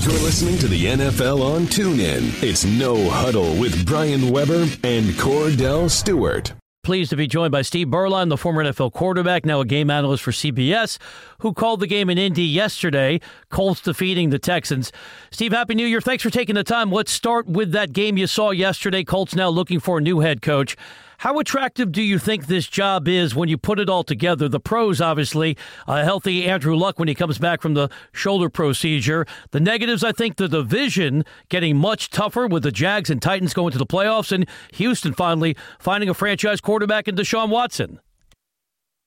You're 0.00 0.12
listening 0.12 0.56
to 0.58 0.68
the 0.68 0.84
NFL 0.84 1.42
on 1.42 1.62
TuneIn. 1.62 2.40
It's 2.40 2.64
No 2.64 3.10
Huddle 3.10 3.56
with 3.56 3.84
Brian 3.84 4.30
Weber 4.30 4.62
and 4.84 5.06
Kordell 5.16 5.90
Stewart. 5.90 6.52
Pleased 6.84 7.10
to 7.10 7.16
be 7.16 7.26
joined 7.26 7.50
by 7.50 7.62
Steve 7.62 7.88
Beuerlein, 7.88 8.28
the 8.28 8.36
former 8.36 8.62
NFL 8.62 8.92
quarterback, 8.92 9.44
now 9.44 9.60
a 9.60 9.64
game 9.64 9.90
analyst 9.90 10.22
for 10.22 10.30
CBS, 10.30 10.98
who 11.40 11.52
called 11.52 11.80
the 11.80 11.88
game 11.88 12.08
in 12.10 12.16
Indy 12.16 12.44
yesterday, 12.44 13.20
Colts 13.50 13.80
defeating 13.80 14.30
the 14.30 14.38
Texans. 14.38 14.92
Steve, 15.32 15.50
Happy 15.52 15.74
New 15.74 15.84
Year. 15.84 16.00
Thanks 16.00 16.22
for 16.22 16.30
taking 16.30 16.54
the 16.54 16.62
time. 16.62 16.92
Let's 16.92 17.10
start 17.10 17.48
with 17.48 17.72
that 17.72 17.92
game 17.92 18.16
you 18.16 18.28
saw 18.28 18.52
yesterday. 18.52 19.02
Colts 19.02 19.34
now 19.34 19.48
looking 19.48 19.80
for 19.80 19.98
a 19.98 20.00
new 20.00 20.20
head 20.20 20.42
coach. 20.42 20.76
How 21.18 21.40
attractive 21.40 21.90
do 21.90 22.00
you 22.00 22.16
think 22.16 22.46
this 22.46 22.68
job 22.68 23.08
is 23.08 23.34
when 23.34 23.48
you 23.48 23.58
put 23.58 23.80
it 23.80 23.90
all 23.90 24.04
together? 24.04 24.48
The 24.48 24.60
pros, 24.60 25.00
obviously, 25.00 25.56
a 25.88 26.04
healthy 26.04 26.46
Andrew 26.46 26.76
Luck 26.76 27.00
when 27.00 27.08
he 27.08 27.14
comes 27.16 27.38
back 27.38 27.60
from 27.60 27.74
the 27.74 27.90
shoulder 28.12 28.48
procedure. 28.48 29.26
The 29.50 29.58
negatives, 29.58 30.04
I 30.04 30.12
think, 30.12 30.36
the 30.36 30.46
division 30.46 31.24
getting 31.48 31.76
much 31.76 32.10
tougher 32.10 32.46
with 32.46 32.62
the 32.62 32.70
Jags 32.70 33.10
and 33.10 33.20
Titans 33.20 33.52
going 33.52 33.72
to 33.72 33.78
the 33.78 33.86
playoffs, 33.86 34.30
and 34.30 34.48
Houston 34.74 35.12
finally 35.12 35.56
finding 35.80 36.08
a 36.08 36.14
franchise 36.14 36.60
quarterback 36.60 37.08
in 37.08 37.16
Deshaun 37.16 37.48
Watson. 37.48 37.98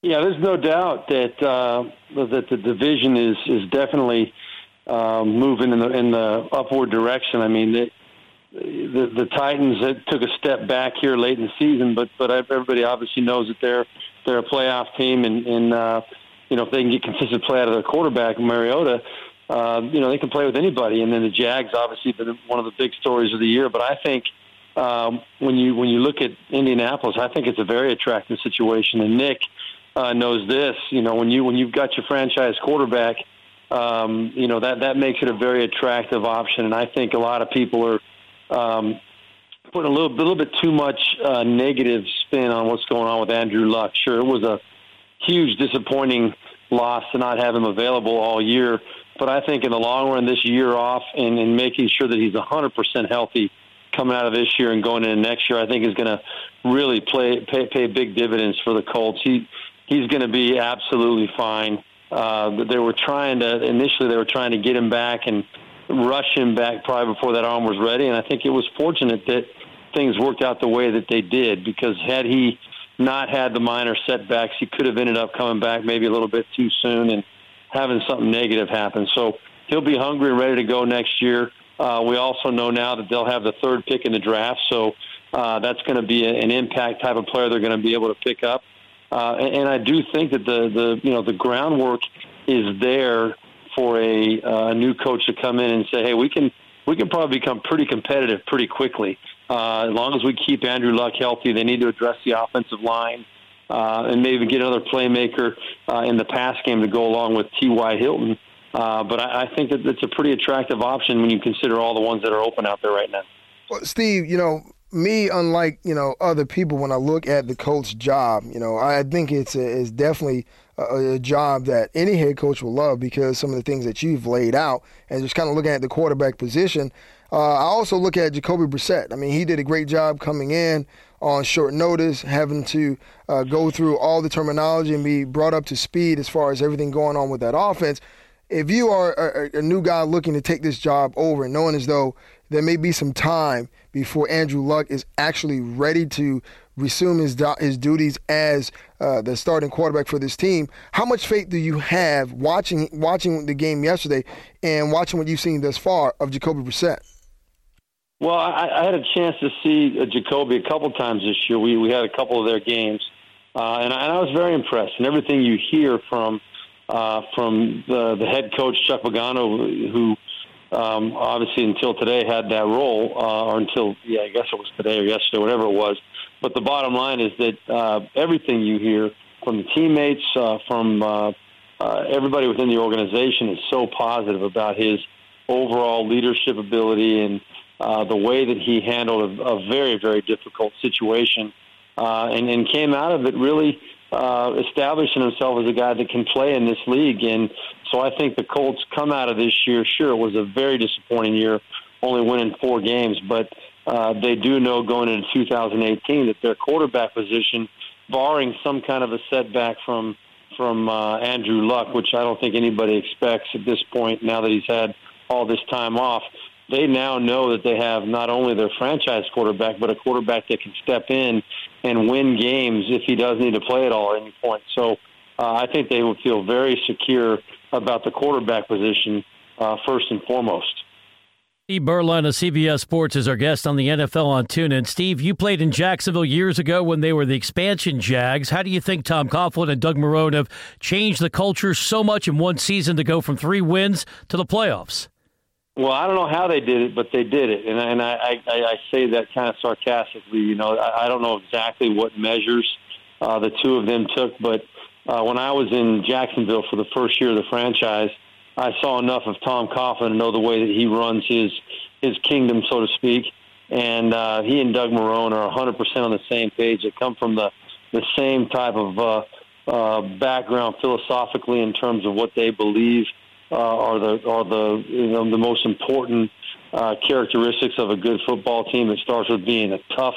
Yeah, 0.02 0.20
there's 0.20 0.42
no 0.44 0.58
doubt 0.58 1.08
that 1.08 1.42
uh, 1.42 1.84
that 2.14 2.50
the 2.50 2.58
division 2.58 3.16
is 3.16 3.38
is 3.48 3.70
definitely 3.70 4.34
um, 4.86 5.40
moving 5.40 5.72
in 5.72 5.80
the 5.80 5.90
in 5.92 6.12
the 6.12 6.50
upward 6.52 6.90
direction. 6.90 7.40
I 7.40 7.48
mean, 7.48 7.74
it, 7.74 7.94
the 8.52 9.12
the 9.16 9.26
Titans 9.28 9.78
took 10.08 10.22
a 10.22 10.28
step 10.38 10.68
back 10.68 10.94
here 11.00 11.16
late 11.16 11.40
in 11.40 11.46
the 11.46 11.52
season, 11.58 11.96
but 11.96 12.10
but 12.18 12.32
everybody 12.32 12.84
obviously 12.84 13.24
knows 13.24 13.48
that 13.48 13.58
they're 13.62 13.86
they're 14.26 14.40
a 14.40 14.44
playoff 14.44 14.88
team, 14.98 15.24
and 15.24 15.46
and 15.48 15.74
uh, 15.74 16.02
you 16.50 16.58
know 16.58 16.64
if 16.64 16.72
they 16.72 16.82
can 16.82 16.92
get 16.92 17.04
consistent 17.04 17.44
play 17.44 17.62
out 17.62 17.70
of 17.70 17.74
their 17.74 17.84
quarterback 17.84 18.40
Mariota, 18.40 19.02
uh, 19.50 19.82
you 19.84 20.02
know 20.02 20.10
they 20.10 20.18
can 20.18 20.30
play 20.30 20.46
with 20.46 20.58
anybody. 20.58 21.02
And 21.02 21.14
then 21.14 21.22
the 21.22 21.30
Jags 21.30 21.70
obviously 21.74 22.12
been 22.12 22.38
one 22.48 22.60
of 22.60 22.66
the 22.66 22.74
big 22.78 22.92
stories 23.00 23.34
of 23.34 23.40
the 23.40 23.48
year. 23.48 23.70
But 23.70 23.84
I 23.84 23.98
think 24.04 24.26
um, 24.76 25.22
when 25.40 25.56
you 25.56 25.74
when 25.76 25.88
you 25.88 26.00
look 26.00 26.22
at 26.22 26.32
Indianapolis, 26.50 27.16
I 27.18 27.30
think 27.30 27.48
it's 27.48 27.60
a 27.60 27.66
very 27.66 27.94
attractive 27.94 28.38
situation. 28.44 29.00
And 29.00 29.18
Nick 29.18 29.40
uh, 29.96 30.12
knows 30.12 30.48
this. 30.50 30.76
You 30.90 31.02
know 31.02 31.16
when 31.16 31.30
you 31.30 31.46
when 31.46 31.56
you've 31.56 31.72
got 31.72 31.96
your 31.96 32.06
franchise 32.06 32.56
quarterback. 32.64 33.16
Um, 33.70 34.34
you 34.36 34.50
know 34.50 34.60
that 34.60 34.82
that 34.82 34.98
makes 34.98 35.20
it 35.22 35.30
a 35.30 35.34
very 35.34 35.64
attractive 35.64 36.26
option, 36.26 36.66
and 36.66 36.76
I 36.76 36.88
think 36.88 37.14
a 37.14 37.18
lot 37.18 37.42
of 37.42 37.52
people 37.52 37.88
are 37.88 38.02
um, 38.52 39.00
putting 39.72 39.90
a 39.90 39.94
little, 39.94 40.16
little 40.16 40.36
bit 40.36 40.50
too 40.62 40.72
much 40.72 41.00
uh, 41.24 41.44
negative 41.44 42.04
spin 42.26 42.52
on 42.52 42.68
what's 42.68 42.86
going 42.86 43.08
on 43.08 43.22
with 43.22 43.32
Andrew 43.32 43.70
Luck. 43.70 43.92
Sure, 43.96 44.20
it 44.20 44.26
was 44.26 44.44
a 44.44 44.60
huge 45.26 45.58
disappointing 45.58 46.34
loss 46.70 47.04
to 47.12 47.18
not 47.18 47.38
have 47.38 47.56
him 47.56 47.64
available 47.64 48.18
all 48.18 48.42
year. 48.42 48.80
But 49.20 49.30
I 49.30 49.42
think 49.46 49.64
in 49.64 49.72
the 49.72 49.80
long 49.80 50.10
run, 50.10 50.26
this 50.26 50.44
year 50.46 50.74
off 50.74 51.04
and, 51.16 51.38
and 51.38 51.56
making 51.56 51.90
sure 51.90 52.08
that 52.08 52.18
he's 52.18 52.34
100% 52.34 53.10
healthy 53.10 53.52
coming 53.96 54.16
out 54.16 54.26
of 54.26 54.34
this 54.34 54.58
year 54.58 54.72
and 54.72 54.82
going 54.82 55.04
into 55.04 55.18
next 55.18 55.50
year, 55.50 55.60
I 55.60 55.68
think 55.68 55.86
is 55.86 55.94
going 55.94 56.08
to 56.08 56.22
really 56.64 57.02
play 57.02 57.46
pay, 57.46 57.68
pay 57.68 57.88
big 57.88 58.16
dividends 58.16 58.60
for 58.64 58.74
the 58.74 58.82
Colts. 58.82 59.20
He 59.24 59.48
he's 59.86 60.08
going 60.08 60.22
to 60.22 60.28
be 60.28 60.58
absolutely 60.58 61.30
fine. 61.36 61.84
Uh, 62.10 62.64
they 62.64 62.78
were 62.78 62.94
trying 62.94 63.40
to 63.40 63.64
initially 63.64 64.10
they 64.10 64.18
were 64.18 64.26
trying 64.26 64.52
to 64.52 64.58
get 64.58 64.76
him 64.76 64.90
back 64.90 65.28
and 65.28 65.44
rush 65.92 66.36
him 66.36 66.56
back 66.56 66.84
probably 66.84 67.14
before 67.14 67.34
that 67.34 67.46
arm 67.46 67.66
was 67.66 67.78
ready. 67.80 68.08
And 68.08 68.16
I 68.16 68.22
think 68.22 68.46
it 68.46 68.50
was 68.50 68.68
fortunate 68.78 69.26
that 69.28 69.46
things 69.94 70.18
worked 70.18 70.44
out 70.44 70.62
the 70.62 70.68
way 70.68 70.92
that 70.92 71.06
they 71.10 71.22
did 71.22 71.64
because 71.64 71.96
had 72.06 72.26
he 72.26 72.60
not 72.98 73.30
had 73.30 73.54
the 73.54 73.60
minor 73.60 73.96
setbacks, 74.06 74.54
he 74.60 74.66
could 74.66 74.86
have 74.86 74.98
ended 74.98 75.18
up 75.18 75.34
coming 75.34 75.60
back 75.60 75.84
maybe 75.84 76.06
a 76.06 76.12
little 76.12 76.28
bit 76.28 76.46
too 76.56 76.70
soon 76.82 77.10
and 77.10 77.24
having 77.70 78.02
something 78.08 78.30
negative 78.30 78.70
happen. 78.70 79.08
So 79.16 79.38
he'll 79.68 79.82
be 79.82 79.98
hungry 79.98 80.30
and 80.30 80.40
ready 80.40 80.56
to 80.58 80.64
go 80.64 80.86
next 80.86 81.22
year. 81.22 81.52
Uh, 81.80 82.04
we 82.06 82.16
also 82.16 82.50
know 82.50 82.70
now 82.70 82.96
that 82.96 83.08
they'll 83.10 83.26
have 83.26 83.44
the 83.44 83.54
third 83.64 83.86
pick 83.86 84.06
in 84.06 84.12
the 84.12 84.20
draft, 84.20 84.60
so 84.70 84.92
uh, 85.34 85.60
that's 85.60 85.82
going 85.84 85.96
to 85.96 86.06
be 86.06 86.26
a, 86.26 86.30
an 86.30 86.52
impact 86.52 87.02
type 87.02 87.16
of 87.16 87.26
player 87.26 87.50
they're 87.50 87.60
going 87.60 87.72
to 87.76 87.82
be 87.82 87.94
able 87.94 88.14
to 88.14 88.20
pick 88.22 88.44
up. 88.44 88.62
Uh, 89.12 89.36
and, 89.40 89.56
and 89.56 89.70
I 89.70 89.78
do 89.78 90.02
think 90.14 90.32
that 90.32 90.46
the 90.46 90.70
the 90.70 91.00
you 91.04 91.12
know 91.12 91.22
the 91.22 91.34
groundwork 91.34 92.02
is 92.48 92.80
there 92.80 93.36
for 93.76 94.00
a, 94.00 94.42
uh, 94.42 94.74
new 94.74 94.94
coach 94.94 95.26
to 95.26 95.34
come 95.42 95.60
in 95.60 95.72
and 95.72 95.86
say, 95.92 96.04
hey, 96.04 96.14
we 96.14 96.30
can 96.30 96.52
we 96.88 96.96
can 96.96 97.10
probably 97.10 97.40
become 97.40 97.62
pretty 97.62 97.86
competitive 97.86 98.42
pretty 98.48 98.68
quickly. 98.68 99.18
Uh, 99.50 99.88
as 99.88 99.94
long 99.94 100.16
as 100.16 100.24
we 100.24 100.34
keep 100.34 100.66
Andrew 100.66 100.96
Luck 100.96 101.14
healthy, 101.18 101.54
they 101.54 101.64
need 101.64 101.80
to 101.82 101.88
address 101.88 102.16
the 102.26 102.32
offensive 102.32 102.82
line 102.82 103.24
uh, 103.70 104.08
and 104.08 104.22
maybe 104.24 104.46
get 104.48 104.62
another 104.62 104.82
playmaker 104.82 105.56
uh, 105.88 106.00
in 106.00 106.18
the 106.18 106.26
pass 106.26 106.58
game 106.66 106.82
to 106.82 106.88
go 106.88 107.06
along 107.06 107.36
with 107.36 107.48
T.Y. 107.60 107.98
Hilton. 107.98 108.38
Uh, 108.74 109.04
but 109.04 109.20
I, 109.20 109.44
I 109.44 109.56
think 109.56 109.70
that 109.72 109.86
it's 109.86 110.02
a 110.04 110.08
pretty 110.08 110.32
attractive 110.32 110.82
option 110.82 111.22
when 111.22 111.30
you 111.30 111.40
consider 111.40 111.80
all 111.80 111.94
the 111.94 112.02
ones 112.02 112.24
that 112.24 112.34
are 112.34 112.42
open 112.42 112.66
out 112.66 112.82
there 112.82 112.92
right 112.92 113.12
now. 113.12 113.22
Well, 113.70 113.82
Steve, 113.84 114.26
you 114.26 114.38
know, 114.38 114.64
me, 114.92 115.30
unlike 115.30 115.80
you 115.84 115.96
know 115.96 116.16
other 116.20 116.46
people, 116.46 116.78
when 116.78 116.92
I 116.92 116.96
look 116.96 117.28
at 117.28 117.48
the 117.48 117.56
coach 117.56 117.98
job, 117.98 118.44
you 118.52 118.60
know, 118.60 118.78
I 118.78 119.04
think 119.04 119.32
it's 119.32 119.56
a, 119.56 119.82
it's 119.82 119.92
definitely 119.92 120.46
a, 120.90 121.14
a, 121.14 121.20
job 121.20 121.66
that 121.66 121.90
any 121.94 122.16
head 122.16 122.38
coach 122.38 122.62
will 122.62 122.74
love 122.74 123.00
because 123.00 123.38
some 123.38 123.52
of 123.52 123.56
the 123.56 123.62
things 123.64 123.86
that 123.86 124.02
you've 124.02 124.26
laid 124.26 124.56
out, 124.56 124.84
and 125.10 125.22
just 125.22 125.36
kind 125.36 125.50
of 125.50 125.56
looking 125.56 125.72
at 125.72 125.82
the 125.82 125.88
quarterback 125.88 126.38
position. 126.38 126.92
Uh, 127.32 127.54
I 127.54 127.62
also 127.62 127.98
look 127.98 128.18
at 128.18 128.34
Jacoby 128.34 128.66
Brissett. 128.66 129.14
I 129.14 129.16
mean, 129.16 129.32
he 129.32 129.46
did 129.46 129.60
a 129.60 129.64
great 129.64 129.88
job 129.88 130.20
coming 130.20 130.52
in 130.52 130.86
on 131.22 131.44
short 131.44 131.74
notice, 131.74 132.22
having 132.22 132.64
to 132.66 132.98
uh, 133.30 133.44
go 133.44 133.72
through 133.72 133.98
all 133.98 134.22
the 134.22 134.30
terminology 134.30 134.94
and 134.94 135.04
be 135.04 135.24
brought 135.24 135.54
up 135.54 135.66
to 135.66 135.76
speed 135.76 136.20
as 136.20 136.28
far 136.28 136.52
as 136.52 136.62
everything 136.62 136.92
going 136.92 137.16
on 137.16 137.30
with 137.30 137.42
that 137.42 137.56
offense. 137.58 138.02
If 138.50 138.70
you 138.70 138.90
are 138.90 139.14
a, 139.14 139.60
a 139.60 139.62
new 139.62 139.82
guy 139.82 140.02
looking 140.02 140.34
to 140.34 140.42
take 140.42 140.62
this 140.62 140.78
job 140.78 141.14
over, 141.16 141.48
knowing 141.48 141.76
as 141.76 141.86
though 141.86 142.16
there 142.50 142.62
may 142.62 142.76
be 142.76 142.92
some 142.92 143.14
time 143.14 143.70
before 143.94 144.30
Andrew 144.30 144.62
Luck 144.62 144.88
is 144.90 145.06
actually 145.18 145.62
ready 145.62 146.06
to 146.06 146.42
resume 146.82 147.20
his 147.20 147.36
his 147.60 147.78
duties 147.78 148.18
as 148.28 148.72
uh, 149.00 149.22
the 149.22 149.38
starting 149.38 149.70
quarterback 149.70 150.08
for 150.08 150.20
this 150.20 150.36
team. 150.36 150.68
How 150.92 151.06
much 151.06 151.28
faith 151.28 151.50
do 151.50 151.58
you 151.58 151.80
have 151.80 152.34
watching 152.34 152.90
watching 152.92 153.46
the 153.46 153.54
game 153.54 153.84
yesterday 153.84 154.24
and 154.64 154.92
watching 154.92 155.18
what 155.20 155.28
you've 155.28 155.40
seen 155.40 155.62
thus 155.62 155.78
far 155.78 156.16
of 156.20 156.32
Jacoby 156.32 156.64
Brissett? 156.64 157.00
Well, 158.20 158.36
I, 158.36 158.70
I 158.70 158.86
had 158.86 158.94
a 158.94 159.04
chance 159.16 159.36
to 159.40 159.50
see 159.64 159.98
uh, 160.00 160.06
Jacoby 160.06 160.58
a 160.58 160.70
couple 160.70 160.92
times 160.92 161.24
this 161.24 161.38
year. 161.50 161.58
We 161.58 161.78
we 161.78 161.92
had 161.92 162.04
a 162.04 162.10
couple 162.10 162.40
of 162.40 162.48
their 162.48 162.60
games, 162.60 163.02
uh, 163.56 163.80
and, 163.82 163.92
I, 163.92 164.04
and 164.04 164.14
I 164.14 164.20
was 164.20 164.30
very 164.36 164.54
impressed. 164.54 164.94
And 165.00 165.08
everything 165.08 165.42
you 165.42 165.58
hear 165.72 166.00
from 166.08 166.40
uh, 166.88 167.22
from 167.34 167.84
the 167.88 168.16
the 168.16 168.26
head 168.28 168.52
coach 168.56 168.76
Chuck 168.88 169.02
Pagano, 169.02 169.92
who 169.92 170.16
um, 170.72 171.14
obviously 171.16 171.66
until 171.66 171.94
today 171.94 172.26
had 172.26 172.50
that 172.50 172.66
role, 172.66 173.14
uh, 173.16 173.46
or 173.46 173.58
until 173.58 173.96
yeah, 174.06 174.22
I 174.22 174.30
guess 174.30 174.46
it 174.52 174.56
was 174.56 174.72
today 174.78 175.00
or 175.00 175.04
yesterday, 175.04 175.40
whatever 175.40 175.64
it 175.64 175.74
was. 175.74 175.98
But 176.42 176.54
the 176.54 176.62
bottom 176.62 176.94
line 176.94 177.20
is 177.20 177.32
that 177.38 177.58
uh, 177.68 178.00
everything 178.16 178.62
you 178.62 178.80
hear 178.80 179.12
from 179.44 179.58
the 179.58 179.64
teammates, 179.76 180.24
uh, 180.36 180.60
from 180.68 181.04
uh, 181.04 181.32
uh, 181.80 182.04
everybody 182.10 182.48
within 182.48 182.70
the 182.70 182.78
organization, 182.78 183.50
is 183.50 183.60
so 183.70 183.88
positive 183.88 184.42
about 184.42 184.78
his 184.78 185.00
overall 185.50 186.08
leadership 186.08 186.58
ability 186.58 187.22
and 187.22 187.42
uh, 187.80 188.06
the 188.06 188.16
way 188.16 188.46
that 188.46 188.58
he 188.58 188.80
handled 188.80 189.40
a, 189.40 189.44
a 189.44 189.68
very, 189.68 189.98
very 189.98 190.22
difficult 190.22 190.72
situation, 190.82 191.52
uh, 191.98 192.30
and, 192.32 192.50
and 192.50 192.70
came 192.70 192.94
out 192.94 193.12
of 193.12 193.26
it 193.26 193.36
really 193.36 193.80
uh, 194.12 194.54
establishing 194.68 195.22
himself 195.22 195.60
as 195.64 195.70
a 195.70 195.74
guy 195.74 195.94
that 195.94 196.10
can 196.10 196.26
play 196.26 196.54
in 196.56 196.66
this 196.66 196.80
league. 196.88 197.24
And 197.24 197.50
so 197.92 198.02
I 198.02 198.16
think 198.18 198.36
the 198.36 198.44
Colts 198.44 198.84
come 198.94 199.12
out 199.12 199.30
of 199.30 199.38
this 199.38 199.54
year. 199.66 199.86
Sure, 199.86 200.12
it 200.12 200.18
was 200.18 200.36
a 200.36 200.44
very 200.44 200.78
disappointing 200.78 201.36
year, 201.36 201.60
only 202.02 202.22
winning 202.22 202.56
four 202.60 202.82
games, 202.82 203.20
but 203.28 203.50
uh, 203.88 204.14
they 204.14 204.36
do 204.36 204.60
know 204.60 204.84
going 204.84 205.10
into 205.10 205.28
2018 205.34 206.28
that 206.28 206.36
their 206.44 206.56
quarterback 206.56 207.14
position, 207.14 207.68
barring 208.10 208.54
some 208.64 208.82
kind 208.82 209.04
of 209.04 209.12
a 209.14 209.20
setback 209.30 209.78
from 209.86 210.18
from 210.58 210.90
uh, 210.90 211.18
Andrew 211.18 211.66
Luck, 211.66 211.94
which 211.94 212.10
I 212.14 212.20
don't 212.20 212.40
think 212.40 212.56
anybody 212.56 212.98
expects 212.98 213.48
at 213.54 213.66
this 213.66 213.82
point. 213.94 214.22
Now 214.22 214.42
that 214.42 214.52
he's 214.52 214.68
had 214.68 214.94
all 215.30 215.46
this 215.46 215.62
time 215.70 215.98
off, 215.98 216.24
they 216.70 216.88
now 216.88 217.20
know 217.20 217.52
that 217.52 217.64
they 217.64 217.78
have 217.78 218.04
not 218.04 218.30
only 218.30 218.54
their 218.54 218.70
franchise 218.78 219.24
quarterback, 219.34 219.80
but 219.80 219.90
a 219.90 219.96
quarterback 219.96 220.50
that 220.50 220.62
can 220.62 220.74
step 220.84 221.06
in 221.10 221.42
and 221.84 222.10
win 222.10 222.38
games 222.40 222.86
if 222.90 223.04
he 223.06 223.16
does 223.16 223.40
need 223.40 223.54
to 223.54 223.62
play 223.62 223.86
at 223.86 223.92
all 223.92 224.16
at 224.16 224.22
any 224.22 224.34
point. 224.42 224.64
So 224.76 224.98
uh, 225.40 225.54
I 225.54 225.68
think 225.72 225.90
they 225.90 226.04
will 226.04 226.18
feel 226.24 226.44
very 226.44 226.82
secure 226.88 227.40
about 227.74 228.04
the 228.04 228.12
quarterback 228.12 228.68
position 228.68 229.24
uh, 229.58 229.78
first 229.86 230.06
and 230.10 230.22
foremost. 230.24 230.74
Steve 231.72 231.84
Beuerlein 231.84 232.28
of 232.28 232.34
CBS 232.34 232.82
Sports 232.82 233.16
is 233.16 233.30
our 233.30 233.38
guest 233.38 233.66
on 233.66 233.78
the 233.78 233.88
NFL 233.88 234.26
on 234.26 234.46
TuneIn. 234.46 234.86
Steve, 234.86 235.22
you 235.22 235.34
played 235.34 235.62
in 235.62 235.72
Jacksonville 235.72 236.26
years 236.26 236.60
ago 236.60 236.84
when 236.84 237.00
they 237.00 237.14
were 237.14 237.26
the 237.26 237.36
expansion 237.36 238.02
Jags. 238.02 238.50
How 238.50 238.62
do 238.62 238.70
you 238.70 238.82
think 238.82 239.06
Tom 239.06 239.30
Coughlin 239.30 239.70
and 239.72 239.80
Doug 239.80 239.96
Marrone 239.96 240.34
have 240.34 240.50
changed 240.82 241.22
the 241.22 241.30
culture 241.30 241.74
so 241.74 242.04
much 242.04 242.28
in 242.28 242.38
one 242.38 242.58
season 242.58 242.98
to 242.98 243.06
go 243.06 243.22
from 243.22 243.38
three 243.38 243.62
wins 243.62 244.06
to 244.28 244.36
the 244.36 244.46
playoffs? 244.46 245.08
Well, 245.78 245.92
I 245.92 246.06
don't 246.06 246.16
know 246.16 246.28
how 246.28 246.48
they 246.48 246.60
did 246.60 246.82
it, 246.82 246.96
but 246.96 247.08
they 247.14 247.24
did 247.24 247.50
it, 247.50 247.66
and, 247.66 247.80
and 247.80 248.02
I, 248.02 248.42
I, 248.46 248.52
I 248.52 248.76
say 248.92 249.10
that 249.12 249.28
kind 249.34 249.48
of 249.48 249.56
sarcastically. 249.62 250.40
You 250.40 250.56
know, 250.56 250.76
I, 250.78 251.06
I 251.06 251.08
don't 251.08 251.22
know 251.22 251.38
exactly 251.38 251.90
what 251.94 252.18
measures 252.18 252.70
uh, 253.22 253.40
the 253.40 253.52
two 253.64 253.78
of 253.78 253.86
them 253.86 254.06
took, 254.14 254.38
but 254.40 254.64
uh, 255.08 255.24
when 255.24 255.38
I 255.38 255.54
was 255.54 255.72
in 255.72 256.04
Jacksonville 256.06 256.64
for 256.70 256.76
the 256.76 256.86
first 256.94 257.22
year 257.22 257.30
of 257.30 257.38
the 257.38 257.46
franchise, 257.50 258.10
I 258.58 258.74
saw 258.82 259.00
enough 259.00 259.24
of 259.26 259.36
Tom 259.46 259.70
Coughlin 259.70 260.10
to 260.10 260.14
know 260.14 260.34
the 260.34 260.40
way 260.40 260.60
that 260.60 260.74
he 260.74 260.88
runs 260.88 261.26
his 261.28 261.52
his 262.02 262.18
kingdom, 262.20 262.64
so 262.70 262.82
to 262.82 262.88
speak. 262.96 263.26
And 263.70 264.14
uh, 264.14 264.42
he 264.42 264.60
and 264.60 264.74
Doug 264.74 264.92
Marrone 264.92 265.32
are 265.32 265.50
100% 265.56 265.78
on 265.96 266.12
the 266.12 266.20
same 266.30 266.52
page. 266.52 266.82
They 266.84 266.92
come 266.92 267.16
from 267.16 267.36
the 267.36 267.52
the 267.94 268.04
same 268.18 268.50
type 268.50 268.76
of 268.76 269.00
uh, 269.00 269.24
uh, 269.68 270.02
background 270.20 270.76
philosophically 270.82 271.62
in 271.62 271.72
terms 271.72 272.06
of 272.06 272.14
what 272.14 272.32
they 272.36 272.50
believe 272.50 273.06
uh, 273.52 273.56
are 273.56 274.00
the 274.00 274.30
are 274.30 274.46
the 274.46 274.84
you 274.88 275.08
know 275.08 275.30
the 275.30 275.38
most 275.38 275.66
important 275.66 276.32
uh, 276.74 276.96
characteristics 277.08 277.76
of 277.78 277.90
a 277.90 277.98
good 277.98 278.22
football 278.26 278.64
team. 278.72 278.90
It 278.90 279.00
starts 279.00 279.30
with 279.30 279.46
being 279.46 279.74
a 279.74 279.80
tough, 279.96 280.16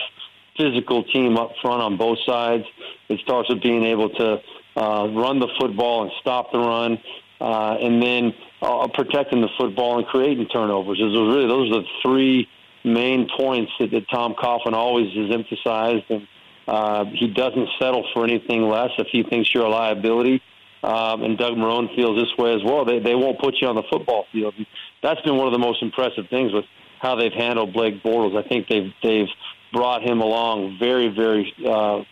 physical 0.56 1.02
team 1.04 1.36
up 1.36 1.52
front 1.60 1.82
on 1.82 1.96
both 1.96 2.18
sides. 2.24 2.64
It 3.08 3.20
starts 3.20 3.48
with 3.48 3.62
being 3.62 3.84
able 3.84 4.10
to 4.10 4.40
uh, 4.76 5.08
run 5.08 5.40
the 5.40 5.48
football 5.58 6.02
and 6.02 6.12
stop 6.20 6.52
the 6.52 6.58
run, 6.58 6.98
uh, 7.40 7.76
and 7.80 8.02
then 8.02 8.34
uh, 8.62 8.88
protecting 8.88 9.40
the 9.40 9.50
football 9.58 9.98
and 9.98 10.06
creating 10.06 10.46
turnovers. 10.48 10.98
Those 10.98 11.16
are 11.16 11.26
really 11.26 11.48
those 11.48 11.70
are 11.70 11.80
the 11.80 11.88
three 12.02 12.48
main 12.84 13.28
points 13.36 13.72
that, 13.80 13.90
that 13.90 14.08
Tom 14.10 14.34
Coughlin 14.34 14.74
always 14.74 15.12
has 15.14 15.30
emphasized, 15.30 16.04
and 16.08 16.28
uh, 16.68 17.04
he 17.06 17.28
doesn't 17.28 17.68
settle 17.78 18.06
for 18.12 18.24
anything 18.24 18.68
less. 18.68 18.90
If 18.98 19.08
he 19.10 19.22
thinks 19.22 19.52
you're 19.52 19.64
a 19.64 19.68
liability, 19.68 20.42
um, 20.84 21.22
and 21.22 21.38
Doug 21.38 21.54
Marrone 21.54 21.94
feels 21.96 22.20
this 22.20 22.36
way 22.36 22.54
as 22.54 22.62
well, 22.62 22.84
they 22.84 22.98
they 22.98 23.14
won't 23.14 23.40
put 23.40 23.54
you 23.60 23.68
on 23.68 23.74
the 23.74 23.84
football 23.90 24.26
field. 24.32 24.54
That's 25.02 25.20
been 25.22 25.36
one 25.36 25.46
of 25.46 25.52
the 25.52 25.58
most 25.58 25.82
impressive 25.82 26.26
things 26.28 26.52
with 26.52 26.66
how 27.00 27.16
they've 27.16 27.32
handled 27.32 27.72
Blake 27.72 28.02
Bortles. 28.02 28.36
I 28.36 28.46
think 28.46 28.68
they've 28.68 28.92
they've 29.02 29.28
brought 29.72 30.02
him 30.02 30.20
along 30.20 30.76
very 30.78 31.08
very 31.08 31.52
uh, 31.64 32.00
uh, 32.00 32.04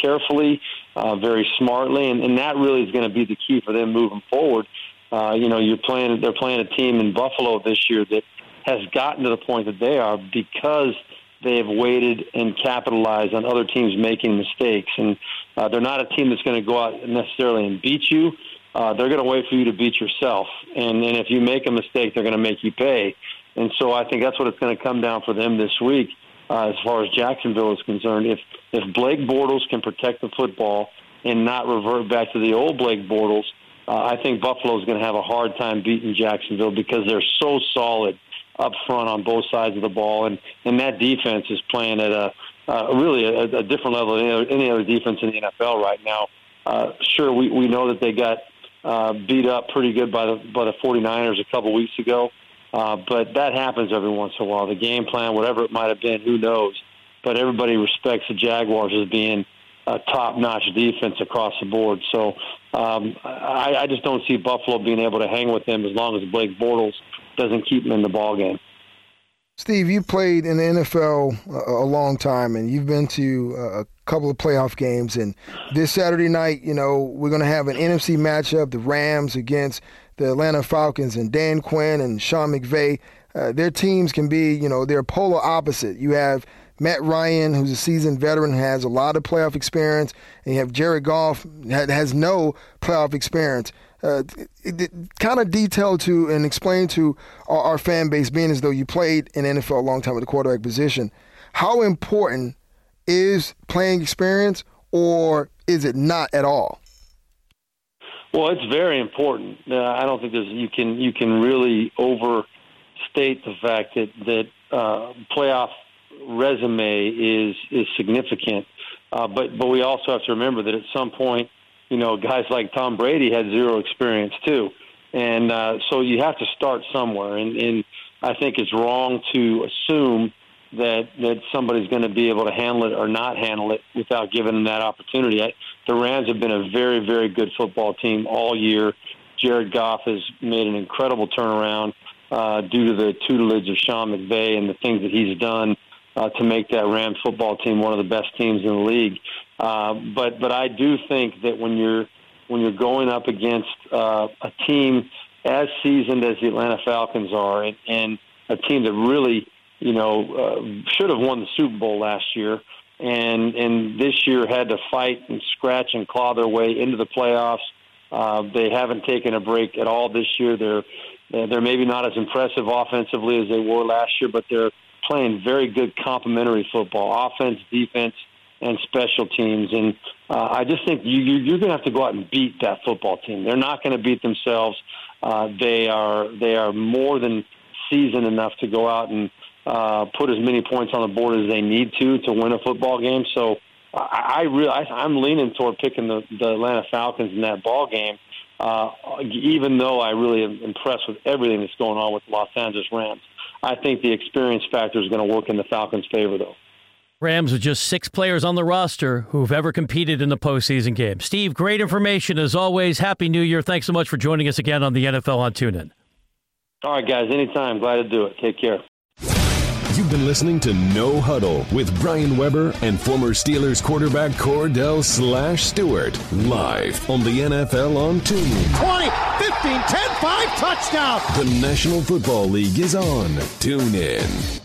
carefully, 0.00 0.62
uh, 0.96 1.16
very 1.16 1.46
smartly, 1.58 2.10
and, 2.10 2.24
and 2.24 2.38
that 2.38 2.56
really 2.56 2.84
is 2.84 2.90
going 2.90 3.06
to 3.06 3.14
be 3.14 3.26
the 3.26 3.36
key 3.46 3.60
for 3.64 3.74
them 3.74 3.92
moving 3.92 4.22
forward. 4.30 4.66
Uh, 5.12 5.34
you 5.34 5.48
know, 5.48 5.58
you're 5.58 5.76
playing 5.76 6.22
they're 6.22 6.32
playing 6.32 6.60
a 6.60 6.76
team 6.76 7.00
in 7.00 7.12
Buffalo 7.12 7.62
this 7.62 7.90
year 7.90 8.06
that 8.10 8.22
has 8.64 8.80
gotten 8.94 9.24
to 9.24 9.30
the 9.30 9.36
point 9.36 9.66
that 9.66 9.78
they 9.78 9.98
are 9.98 10.16
because 10.16 10.94
they 11.42 11.56
have 11.56 11.66
waited 11.66 12.24
and 12.34 12.56
capitalized 12.62 13.34
on 13.34 13.44
other 13.44 13.64
teams 13.64 13.96
making 13.96 14.36
mistakes. 14.36 14.90
And 14.96 15.16
uh, 15.56 15.68
they're 15.68 15.80
not 15.80 16.00
a 16.00 16.06
team 16.16 16.30
that's 16.30 16.42
going 16.42 16.56
to 16.56 16.66
go 16.66 16.82
out 16.82 17.08
necessarily 17.08 17.66
and 17.66 17.82
beat 17.82 18.02
you. 18.10 18.32
Uh, 18.74 18.94
they're 18.94 19.08
going 19.08 19.18
to 19.22 19.24
wait 19.24 19.44
for 19.48 19.56
you 19.56 19.64
to 19.64 19.72
beat 19.72 20.00
yourself. 20.00 20.46
And, 20.76 21.04
and 21.04 21.16
if 21.16 21.26
you 21.28 21.40
make 21.40 21.66
a 21.66 21.72
mistake, 21.72 22.14
they're 22.14 22.22
going 22.22 22.36
to 22.36 22.38
make 22.38 22.62
you 22.62 22.72
pay. 22.72 23.16
And 23.56 23.72
so 23.78 23.92
I 23.92 24.08
think 24.08 24.22
that's 24.22 24.38
what 24.38 24.48
it's 24.48 24.58
going 24.58 24.76
to 24.76 24.82
come 24.82 25.00
down 25.00 25.22
for 25.24 25.34
them 25.34 25.58
this 25.58 25.72
week, 25.80 26.08
uh, 26.48 26.68
as 26.68 26.76
far 26.84 27.04
as 27.04 27.10
Jacksonville 27.10 27.72
is 27.72 27.82
concerned. 27.82 28.26
If 28.26 28.38
if 28.72 28.94
Blake 28.94 29.20
Bortles 29.20 29.68
can 29.68 29.80
protect 29.80 30.20
the 30.20 30.30
football 30.36 30.88
and 31.24 31.44
not 31.44 31.66
revert 31.66 32.08
back 32.08 32.32
to 32.32 32.38
the 32.38 32.54
old 32.54 32.78
Blake 32.78 33.08
Bortles, 33.08 33.44
uh, 33.88 34.04
I 34.04 34.22
think 34.22 34.40
Buffalo 34.40 34.78
is 34.78 34.84
going 34.84 35.00
to 35.00 35.04
have 35.04 35.16
a 35.16 35.22
hard 35.22 35.56
time 35.58 35.82
beating 35.82 36.14
Jacksonville 36.14 36.70
because 36.70 37.06
they're 37.08 37.24
so 37.42 37.58
solid 37.74 38.18
up 38.58 38.72
front 38.86 39.08
on 39.08 39.24
both 39.24 39.44
sides 39.50 39.74
of 39.74 39.82
the 39.82 39.88
ball, 39.88 40.26
and 40.26 40.38
and 40.64 40.78
that 40.78 41.00
defense 41.00 41.46
is 41.50 41.60
playing 41.70 42.00
at 42.00 42.12
a 42.12 42.32
uh, 42.68 42.88
really 42.94 43.24
a, 43.24 43.42
a 43.58 43.62
different 43.62 43.94
level 43.94 44.16
than 44.16 44.26
any 44.26 44.32
other, 44.32 44.46
any 44.50 44.70
other 44.70 44.84
defense 44.84 45.18
in 45.22 45.30
the 45.30 45.40
NFL 45.40 45.82
right 45.82 46.00
now. 46.04 46.28
Uh, 46.66 46.92
sure, 47.16 47.32
we 47.32 47.50
we 47.50 47.68
know 47.68 47.88
that 47.88 48.00
they 48.00 48.12
got 48.12 48.38
uh, 48.84 49.12
beat 49.12 49.46
up 49.46 49.68
pretty 49.68 49.92
good 49.92 50.12
by 50.12 50.26
the 50.26 50.36
by 50.54 50.64
the 50.64 50.72
49ers 50.84 51.40
a 51.40 51.50
couple 51.50 51.72
weeks 51.72 51.92
ago, 51.98 52.30
uh, 52.72 52.96
but 53.08 53.34
that 53.34 53.54
happens 53.54 53.92
every 53.92 54.10
once 54.10 54.34
in 54.38 54.46
a 54.46 54.48
while. 54.48 54.66
The 54.66 54.74
game 54.74 55.04
plan, 55.04 55.34
whatever 55.34 55.64
it 55.64 55.72
might 55.72 55.88
have 55.88 56.00
been, 56.00 56.20
who 56.20 56.38
knows? 56.38 56.80
But 57.22 57.36
everybody 57.36 57.76
respects 57.76 58.24
the 58.28 58.34
Jaguars 58.34 58.92
as 58.94 59.08
being 59.10 59.44
a 59.86 59.98
top-notch 59.98 60.62
defense 60.74 61.16
across 61.20 61.52
the 61.60 61.66
board. 61.66 62.00
So 62.12 62.34
um, 62.72 63.16
I, 63.24 63.74
I 63.80 63.86
just 63.86 64.02
don't 64.02 64.22
see 64.26 64.36
Buffalo 64.36 64.78
being 64.78 65.00
able 65.00 65.18
to 65.18 65.28
hang 65.28 65.52
with 65.52 65.66
them 65.66 65.84
as 65.84 65.92
long 65.92 66.16
as 66.16 66.30
Blake 66.30 66.58
Bortles 66.58 66.94
doesn't 67.36 67.66
keep 67.66 67.82
them 67.82 67.92
in 67.92 68.02
the 68.02 68.08
ball 68.08 68.36
game. 68.36 68.58
Steve, 69.60 69.90
you 69.90 70.00
played 70.00 70.46
in 70.46 70.56
the 70.56 70.62
NFL 70.62 71.36
a, 71.68 71.84
long 71.84 72.16
time, 72.16 72.56
and 72.56 72.70
you've 72.70 72.86
been 72.86 73.06
to 73.08 73.54
a 73.58 73.86
couple 74.06 74.30
of 74.30 74.38
playoff 74.38 74.74
games. 74.74 75.16
And 75.16 75.34
this 75.74 75.92
Saturday 75.92 76.30
night, 76.30 76.62
you 76.62 76.72
know, 76.72 77.12
we're 77.14 77.28
going 77.28 77.42
to 77.42 77.46
have 77.46 77.68
an 77.68 77.76
NFC 77.76 78.16
matchup: 78.16 78.70
the 78.70 78.78
Rams 78.78 79.36
against 79.36 79.82
the 80.16 80.30
Atlanta 80.30 80.62
Falcons, 80.62 81.14
and 81.14 81.30
Dan 81.30 81.60
Quinn 81.60 82.00
and 82.00 82.22
Sean 82.22 82.52
McVay. 82.52 83.00
Uh, 83.34 83.52
their 83.52 83.70
teams 83.70 84.12
can 84.12 84.28
be, 84.28 84.54
you 84.54 84.66
know, 84.66 84.86
they're 84.86 85.02
polar 85.02 85.44
opposite. 85.44 85.98
You 85.98 86.12
have 86.12 86.46
Matt 86.80 87.02
Ryan, 87.02 87.52
who's 87.52 87.70
a 87.70 87.76
seasoned 87.76 88.18
veteran, 88.18 88.54
has 88.54 88.82
a 88.82 88.88
lot 88.88 89.14
of 89.14 89.24
playoff 89.24 89.54
experience, 89.54 90.14
and 90.46 90.54
you 90.54 90.60
have 90.60 90.72
Jared 90.72 91.04
Goff, 91.04 91.46
has 91.68 92.14
no 92.14 92.54
playoff 92.80 93.12
experience 93.12 93.72
uh, 94.02 94.22
kind 95.18 95.40
of 95.40 95.50
detail 95.50 95.98
to 95.98 96.28
and 96.28 96.46
explain 96.46 96.88
to 96.88 97.16
our, 97.48 97.62
our, 97.62 97.78
fan 97.78 98.08
base, 98.08 98.30
being 98.30 98.50
as 98.50 98.60
though 98.60 98.70
you 98.70 98.86
played 98.86 99.28
in 99.34 99.44
NFL 99.44 99.78
a 99.78 99.80
long 99.80 100.00
time 100.00 100.16
at 100.16 100.20
the 100.20 100.26
quarterback 100.26 100.62
position, 100.62 101.10
how 101.52 101.82
important 101.82 102.56
is 103.06 103.54
playing 103.68 104.00
experience, 104.00 104.64
or 104.92 105.50
is 105.66 105.84
it 105.84 105.96
not 105.96 106.30
at 106.32 106.44
all? 106.44 106.80
Well, 108.32 108.50
it's 108.50 108.64
very 108.72 109.00
important. 109.00 109.58
Uh, 109.68 109.82
I 109.82 110.04
don't 110.04 110.20
think 110.20 110.32
you 110.32 110.68
can 110.68 111.00
you 111.00 111.12
can 111.12 111.40
really 111.40 111.92
overstate 111.98 113.44
the 113.44 113.54
fact 113.60 113.96
that 113.96 114.10
that 114.26 114.44
uh, 114.70 115.12
playoff 115.36 115.70
resume 116.28 117.08
is 117.08 117.56
is 117.70 117.86
significant. 117.96 118.66
Uh, 119.12 119.26
but 119.26 119.58
but 119.58 119.66
we 119.66 119.82
also 119.82 120.12
have 120.12 120.22
to 120.24 120.32
remember 120.32 120.62
that 120.62 120.74
at 120.74 120.82
some 120.94 121.10
point 121.10 121.50
you 121.90 121.98
know, 121.98 122.16
guys 122.16 122.44
like 122.48 122.72
Tom 122.72 122.96
Brady 122.96 123.30
had 123.30 123.46
zero 123.46 123.78
experience 123.78 124.32
too, 124.46 124.70
and 125.12 125.52
uh, 125.52 125.74
so 125.90 126.00
you 126.00 126.22
have 126.22 126.38
to 126.38 126.46
start 126.56 126.82
somewhere. 126.94 127.36
And, 127.36 127.56
and 127.56 127.84
I 128.22 128.34
think 128.34 128.56
it's 128.58 128.72
wrong 128.72 129.20
to 129.34 129.66
assume 129.66 130.32
that 130.72 131.08
that 131.20 131.40
somebody's 131.52 131.88
going 131.88 132.02
to 132.02 132.08
be 132.08 132.30
able 132.30 132.46
to 132.46 132.52
handle 132.52 132.84
it 132.84 132.96
or 132.96 133.08
not 133.08 133.36
handle 133.36 133.72
it 133.72 133.80
without 133.94 134.30
giving 134.30 134.54
them 134.54 134.64
that 134.64 134.80
opportunity. 134.80 135.42
I, 135.42 135.52
the 135.88 135.94
Rams 135.94 136.28
have 136.28 136.38
been 136.38 136.52
a 136.52 136.70
very 136.70 137.04
very 137.04 137.28
good 137.28 137.50
football 137.58 137.94
team 137.94 138.26
all 138.26 138.56
year. 138.56 138.92
Jared 139.42 139.72
Goff 139.72 140.02
has 140.04 140.20
made 140.40 140.66
an 140.66 140.76
incredible 140.76 141.26
turnaround 141.28 141.92
uh, 142.30 142.60
due 142.60 142.86
to 142.86 142.94
the 142.94 143.14
tutelage 143.26 143.68
of 143.68 143.76
Sean 143.78 144.10
McVay 144.10 144.56
and 144.56 144.68
the 144.68 144.74
things 144.74 145.02
that 145.02 145.10
he's 145.10 145.36
done 145.38 145.76
uh, 146.14 146.28
to 146.30 146.44
make 146.44 146.68
that 146.68 146.86
Rams 146.86 147.16
football 147.24 147.56
team 147.56 147.80
one 147.80 147.92
of 147.92 147.98
the 147.98 148.08
best 148.08 148.36
teams 148.36 148.62
in 148.62 148.68
the 148.68 148.74
league. 148.74 149.18
Uh, 149.60 149.92
but 150.14 150.40
but 150.40 150.50
I 150.50 150.68
do 150.68 150.96
think 151.06 151.42
that 151.42 151.58
when 151.58 151.76
you're 151.76 152.06
when 152.48 152.62
you're 152.62 152.72
going 152.72 153.10
up 153.10 153.28
against 153.28 153.68
uh, 153.92 154.28
a 154.40 154.50
team 154.66 155.10
as 155.44 155.68
seasoned 155.82 156.24
as 156.24 156.36
the 156.40 156.48
Atlanta 156.48 156.78
Falcons 156.84 157.30
are, 157.34 157.64
and, 157.64 157.76
and 157.86 158.18
a 158.48 158.56
team 158.56 158.84
that 158.84 158.92
really 158.92 159.46
you 159.78 159.92
know 159.92 160.34
uh, 160.34 160.90
should 160.96 161.10
have 161.10 161.18
won 161.18 161.40
the 161.40 161.46
Super 161.58 161.76
Bowl 161.76 162.00
last 162.00 162.24
year, 162.34 162.58
and 162.98 163.54
and 163.54 164.00
this 164.00 164.26
year 164.26 164.46
had 164.48 164.70
to 164.70 164.78
fight 164.90 165.28
and 165.28 165.42
scratch 165.56 165.90
and 165.92 166.08
claw 166.08 166.32
their 166.32 166.48
way 166.48 166.80
into 166.80 166.96
the 166.96 167.06
playoffs. 167.06 167.58
Uh, 168.10 168.42
they 168.54 168.70
haven't 168.70 169.04
taken 169.04 169.34
a 169.34 169.40
break 169.40 169.76
at 169.76 169.86
all 169.86 170.08
this 170.08 170.26
year. 170.38 170.56
They're 170.56 170.84
they're 171.30 171.60
maybe 171.60 171.84
not 171.84 172.06
as 172.06 172.12
impressive 172.16 172.66
offensively 172.66 173.42
as 173.42 173.48
they 173.50 173.60
were 173.60 173.84
last 173.84 174.12
year, 174.22 174.30
but 174.32 174.46
they're 174.48 174.70
playing 175.06 175.42
very 175.44 175.70
good 175.70 175.94
complementary 176.02 176.66
football, 176.72 177.30
offense, 177.30 177.58
defense 177.70 178.14
and 178.60 178.78
special 178.82 179.26
teams. 179.26 179.72
And 179.72 179.96
uh, 180.28 180.48
I 180.50 180.64
just 180.64 180.84
think 180.86 181.02
you, 181.04 181.20
you, 181.20 181.36
you're 181.36 181.58
going 181.58 181.70
to 181.70 181.76
have 181.76 181.84
to 181.84 181.90
go 181.90 182.04
out 182.04 182.14
and 182.14 182.30
beat 182.30 182.60
that 182.60 182.80
football 182.84 183.18
team. 183.18 183.44
They're 183.44 183.56
not 183.56 183.82
going 183.82 183.96
to 183.96 184.02
beat 184.02 184.22
themselves. 184.22 184.76
Uh, 185.22 185.48
they 185.60 185.88
are 185.88 186.28
they 186.38 186.56
are 186.56 186.72
more 186.72 187.18
than 187.18 187.44
seasoned 187.90 188.26
enough 188.26 188.52
to 188.60 188.66
go 188.66 188.88
out 188.88 189.10
and 189.10 189.30
uh, 189.66 190.06
put 190.18 190.30
as 190.30 190.38
many 190.38 190.62
points 190.62 190.92
on 190.94 191.08
the 191.08 191.14
board 191.14 191.38
as 191.38 191.50
they 191.50 191.60
need 191.60 191.92
to 192.00 192.18
to 192.18 192.32
win 192.32 192.52
a 192.52 192.58
football 192.58 193.00
game. 193.00 193.24
So 193.34 193.56
I, 193.92 194.34
I 194.36 194.40
really 194.42 194.68
I, 194.68 194.84
I'm 194.84 195.20
leaning 195.20 195.52
toward 195.54 195.78
picking 195.78 196.08
the, 196.08 196.22
the 196.38 196.52
Atlanta 196.52 196.84
Falcons 196.90 197.32
in 197.32 197.42
that 197.42 197.62
ball 197.62 197.86
game. 197.86 198.18
Uh, 198.58 198.90
even 199.22 199.78
though 199.78 200.00
I 200.00 200.10
really 200.10 200.44
am 200.44 200.62
impressed 200.62 201.08
with 201.08 201.16
everything 201.24 201.60
that's 201.60 201.74
going 201.76 201.96
on 201.96 202.12
with 202.12 202.22
the 202.26 202.32
Los 202.32 202.50
Angeles 202.54 202.86
Rams, 202.92 203.22
I 203.62 203.74
think 203.74 204.02
the 204.02 204.12
experience 204.12 204.64
factor 204.70 205.00
is 205.00 205.08
going 205.08 205.26
to 205.26 205.34
work 205.34 205.48
in 205.48 205.56
the 205.56 205.64
Falcons' 205.64 206.06
favor, 206.12 206.36
though. 206.36 206.56
Rams 207.22 207.52
with 207.52 207.60
just 207.60 207.82
six 207.82 208.08
players 208.08 208.44
on 208.44 208.54
the 208.54 208.64
roster 208.64 209.26
who've 209.28 209.52
ever 209.52 209.72
competed 209.72 210.22
in 210.22 210.30
the 210.30 210.38
postseason 210.38 210.94
game. 210.94 211.20
Steve, 211.20 211.52
great 211.52 211.82
information 211.82 212.38
as 212.38 212.54
always. 212.54 212.98
Happy 212.98 213.28
New 213.28 213.42
Year. 213.42 213.60
Thanks 213.60 213.86
so 213.86 213.92
much 213.92 214.08
for 214.08 214.16
joining 214.16 214.48
us 214.48 214.58
again 214.58 214.82
on 214.82 214.94
the 214.94 215.04
NFL 215.04 215.36
on 215.36 215.52
TuneIn. 215.52 215.90
All 216.82 216.92
right, 216.92 217.06
guys. 217.06 217.28
Anytime. 217.30 217.78
Glad 217.78 217.96
to 217.96 218.04
do 218.04 218.24
it. 218.24 218.36
Take 218.40 218.58
care. 218.58 218.82
You've 219.96 220.10
been 220.10 220.24
listening 220.24 220.60
to 220.60 220.72
No 220.72 221.20
Huddle 221.20 221.66
with 221.72 221.94
Brian 222.00 222.38
Weber 222.38 222.72
and 222.80 222.98
former 222.98 223.34
Steelers 223.34 223.82
quarterback 223.82 224.30
Kordell 224.30 225.04
Slash 225.04 225.64
Stewart 225.64 226.18
live 226.32 227.10
on 227.10 227.22
the 227.22 227.40
NFL 227.40 227.98
on 227.98 228.20
TuneIn. 228.20 228.78
20, 228.78 229.10
15, 229.44 229.82
10, 229.82 230.08
5, 230.22 230.56
touchdown. 230.56 231.20
The 231.36 231.60
National 231.60 232.00
Football 232.00 232.46
League 232.46 232.78
is 232.78 232.94
on 232.94 233.28
TuneIn. 233.60 234.60